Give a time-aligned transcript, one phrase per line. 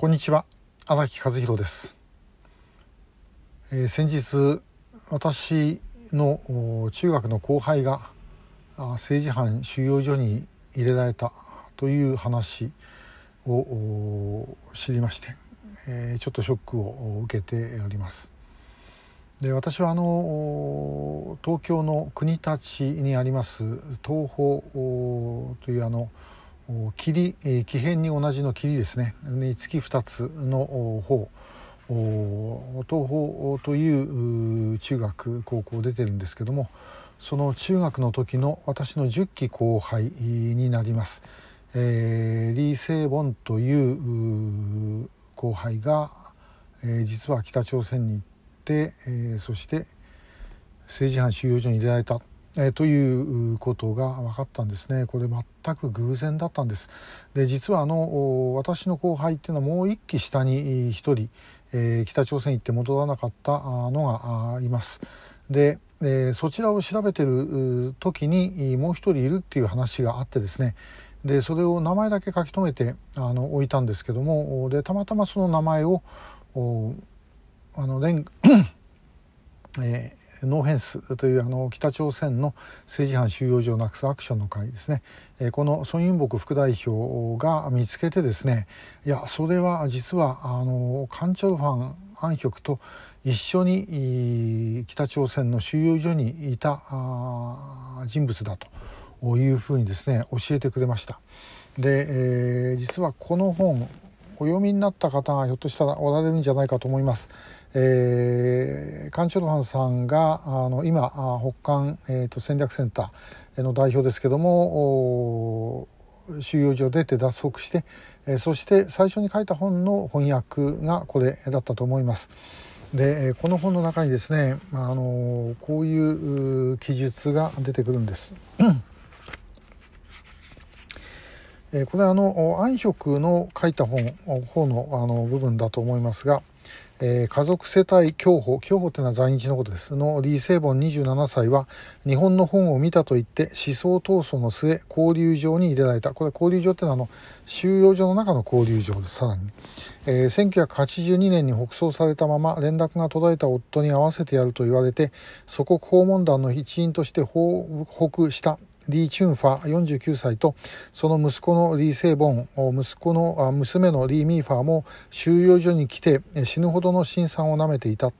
[0.00, 0.44] こんにちは。
[0.86, 1.98] 荒木和弘です、
[3.72, 4.62] えー、先日
[5.10, 5.80] 私
[6.12, 8.08] の中学の後輩が
[8.76, 11.32] 政治犯収容所に入れられた
[11.76, 12.70] という話
[13.44, 15.34] を知りまして、
[15.88, 18.30] えー、ちょっとショックを受けております。
[19.40, 23.64] で私はあの東京の国立にあります
[24.06, 24.60] 東宝
[25.64, 26.08] というあの
[26.96, 29.14] 霧木片に同じの霧ですね。
[29.24, 30.58] に月2つの
[31.06, 31.28] 方。
[31.88, 36.68] 東宝という中学高校出てるんですけども
[37.18, 41.22] その中学の時の私の10期後輩になります、
[41.74, 46.10] えー、リー・セイボンという後輩が、
[46.84, 48.22] えー、実は北朝鮮に行っ
[48.66, 49.86] て、えー、そして
[50.86, 52.20] 政治犯収容所に入れられた。
[52.56, 55.06] えー、ということが分かったんですね。
[55.06, 56.88] これ全く偶然だったんです。
[57.34, 61.30] で実はあの私の後輩っていうのはもう一期下に1人、
[61.72, 65.00] えー、北朝鮮行って戻らなかったのがいます。
[65.50, 70.74] で、えー、そちらを調べてる時にもう一人いるっていう話があってですね。
[71.24, 76.02] でそれを名前だけ書き留めてあの置いたんですけどもでたまたまその名前を
[77.74, 78.24] あの連、
[79.82, 82.54] えーノーフェンスというあの北朝鮮の
[82.86, 85.02] 政治犯収容所をなくすアクションの会ですね、
[85.40, 88.66] えこのソン・ユンボク副代表が見つけてですね
[89.06, 92.80] いやそれは実はあのカン・チョルファン安局と
[93.24, 96.82] 一緒に北朝鮮の収容所にいた
[98.06, 101.20] 人物だというふうにですね教えてくれました。
[101.78, 103.88] で、えー、実はこの本
[104.40, 107.28] お読みになった方がひょっとしたらおられるんじゃないかと思います。
[107.74, 115.86] えー、カン・チョルハンさんがあの今北韓、えーと、戦略センターの代表ですけども
[116.40, 117.84] 収容所出て脱北して、
[118.26, 122.30] えー、そして最初に書いた本の翻訳がこれだったと思います。
[122.94, 128.34] でこの本の中にですねあのこういう記述が出てくるんです。
[131.90, 134.14] これはあの安旭の書いた本
[134.46, 136.42] 方のあの部分だと思いますが
[137.00, 139.94] えー、家族世帯競歩競歩というのは在日のことです。
[139.94, 141.68] の李成凡27歳は
[142.04, 146.12] 日本の本を見たと言って思想闘争の末交流場に入れられた。
[146.12, 147.08] これ交流場というのはあの
[147.46, 149.14] 収容所の中の交流場です。
[149.14, 149.42] さらに、
[150.06, 155.12] えー、1982年に北送されたまま連絡が途絶えた夫に会わせてやると言われて
[155.46, 158.58] 祖国訪問団の一員として報北した。
[158.88, 160.54] リー・チュンファ49歳と
[160.92, 168.12] その息子のリー・セイボン息子の娘のリー・ミーファーも収容所に来て死ぬほどの辛酸をなめていた。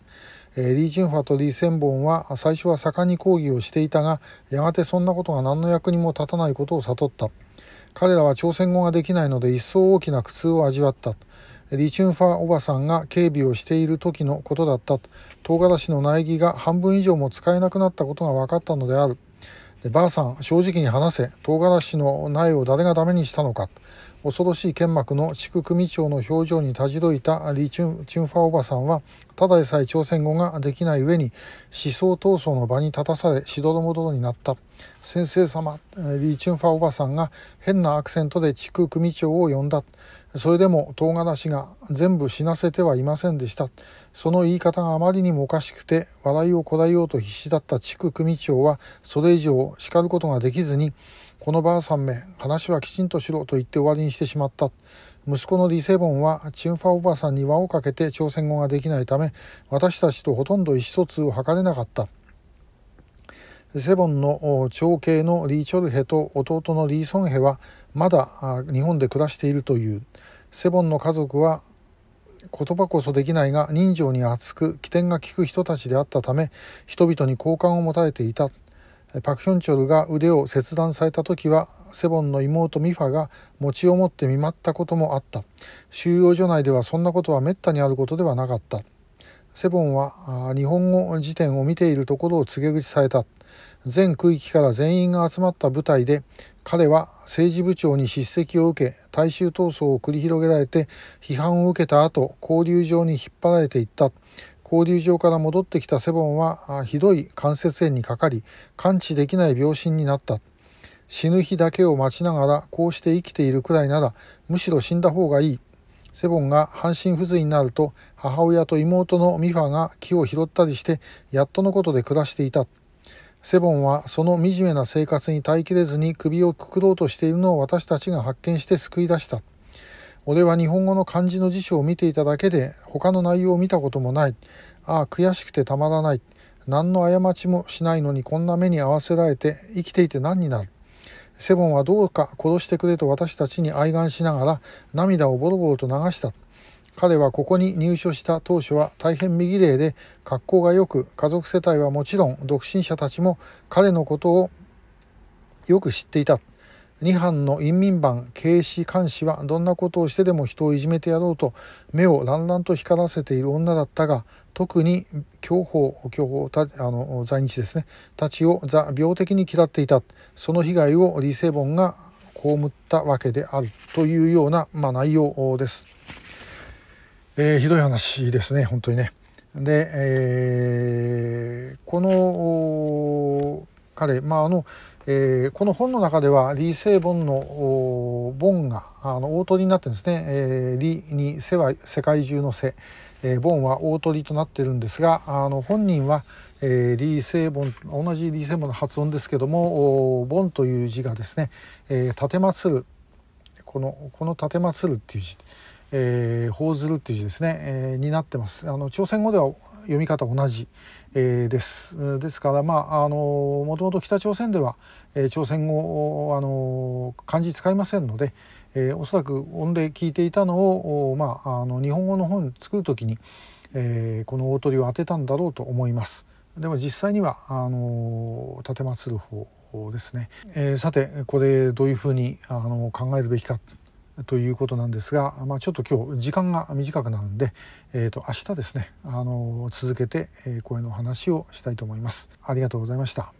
[0.56, 4.20] リー・チュンファとリー・センボンは最初は盛んに抗議をしていたが
[4.50, 7.28] やがてそんなことが何の役にも立たないことを悟った。
[7.94, 11.14] 彼らは朝鮮語ができないので一層大きな苦痛を味わった。
[11.72, 14.98] リーチュンファおばさんが警備をしている時のことだった。
[15.42, 19.18] 唐辛子の苗木が半分以上も使えなくなったことが分かったのである。
[19.82, 21.30] でばあさん正直に話せ。
[21.44, 23.68] 唐辛子の苗を誰がダメにしたのか。
[24.24, 27.52] 恐ろしい剣幕の地区組長の表情にたじろいた。
[27.54, 29.02] リチュンチュンファおばさんは
[29.36, 31.26] ただでさえ朝鮮語ができない上に
[31.72, 34.56] 思想闘争の場に立たされしどろもどろになった。
[35.02, 35.78] 先生様
[36.20, 37.30] リチュンファおばさんが
[37.60, 39.82] 変なアクセントで地区組長を呼んだ
[40.34, 43.70] それでも唐辛子が全部死なせてはいませんでした。
[44.12, 50.92] その言い方があまりにもおかしくて、笑いをこらえようと必死だった地区組長は、それ以上叱ることができずに、
[51.40, 54.70] このばあさんめ、話はきちんとしろと言って終わりにしてしまった。
[55.26, 59.32] 息子のリセボンはチュンファおばさんに輪をかけて朝鮮語ができないため、
[59.70, 62.06] 私たちとほとんど意思疎通を図れなかった。
[63.76, 67.60] セボンの長兄のリー・チョルヘと弟のリー・ソンヘは
[67.92, 70.02] まだ日本で暮らしているという。
[70.50, 71.60] セボンの家族は
[72.50, 76.50] 言葉こそできないが人情に厚く起点が利く人たちであったため
[76.86, 78.48] 人々に好感を持たれていた。
[79.22, 85.44] パク・ヒョンチョルが腕を切断された時はセボンの妹ミファが餅を持って見舞ったこともあった。
[85.90, 88.80] 収容所内ではそんなことはめったにあることではなかった。
[89.58, 93.24] セボンは日本語辞典を見ているところを告げ口された。
[93.84, 96.22] 全区域から全員が集まった舞台で
[96.62, 100.86] 彼は政治部長に叱責を受け大衆闘争を繰り広げられて
[101.20, 104.12] 批判を受けた後交流場に引っ張られていった。
[104.62, 108.44] 交流場から戻ってきたセボンはひどい関節炎にかかり
[108.76, 110.38] 完治できない病死になった。
[111.08, 114.14] 死ぬ日だけを待ちながらこうして生きているくらいなら
[114.48, 115.60] むしろ死んだ方がいい。
[116.12, 121.00] セボンが半身不随になると母親と妹のミファが木を拾ったりして
[121.30, 122.66] やっとのことで暮らしていた。
[123.42, 129.42] セボンはその惨めな生活に耐えきれずに首をくくろうとしているのを私たちが発見して救い出した。
[130.26, 134.34] 俺は日本語の漢字の辞書を見ていただけで他の内容を見たこともない。
[134.84, 136.20] ああ悔しくてたまらない。
[136.66, 140.70] 何の過ちもしないのにこんな目に遭わせられて生きていて何になる。
[141.38, 144.60] セボンはどうか殺してくれと私たちに哀願しながら
[144.92, 146.32] 涙をボロボロと流した。
[146.96, 149.94] 彼はここに入所した当初は大変右霊で
[150.24, 153.38] 格好が良く家族世帯はもちろん独身者たちも
[153.68, 154.50] 彼のことを
[155.68, 156.40] よく知っていた。
[157.00, 161.54] 二班の陰民番警視監視はどんなことをしてでも人をいじめてやろうと
[161.92, 164.24] 目をランランと光らせている女だったが
[164.58, 165.06] 特に
[165.40, 170.02] 享保享保たあの在日ですねたちをザ病的に嫌っていた
[170.34, 171.94] その被害をリセボンが
[172.34, 175.86] 被ったわけであるというような、まあ、内容です。
[177.36, 179.12] えー、ひどい話ですね本当にね。
[179.54, 183.68] で、えー、この
[183.98, 184.64] 彼、まああの
[185.08, 192.74] えー、この本の中では李成凡のボンがあの大鳥になってるんですね、えー、李に世は世界中の世、
[193.24, 196.24] えー、ボンは大鳥となってるんですがあの本人は、
[196.60, 201.50] えー、李成凡同じ李成凡の発音ですけどもボンという字がですね
[201.90, 202.86] 「えー、立てる」
[203.66, 205.36] このこの「立てる」っていう字。
[205.92, 208.68] えー、報ずるっていう字ですね、えー、になってます。
[208.68, 209.52] あの朝鮮語では
[209.82, 210.68] 読み方同じ、
[211.14, 212.18] えー、です。
[212.18, 214.76] ですからまああのもともと北朝鮮では、
[215.14, 218.34] えー、朝鮮語あの漢字使いませんので、
[218.74, 223.18] えー、おそらく音で聞いていたのをまああの日本語の本作る時に、
[223.72, 226.26] えー、この大鳥を当てたんだろうと思います。
[226.56, 229.46] でも実際にはあの立てまつる方
[229.92, 233.60] ですね、えー、さてこれどういうふうにあの考えるべきか
[234.26, 237.52] ということなんですが、まあ、ちょっと今日時間が短くなるんで、
[237.92, 242.30] えー、と明日ですねあの続けて、えー、声の話をしたいと思います。
[242.42, 243.32] ありがとうございました。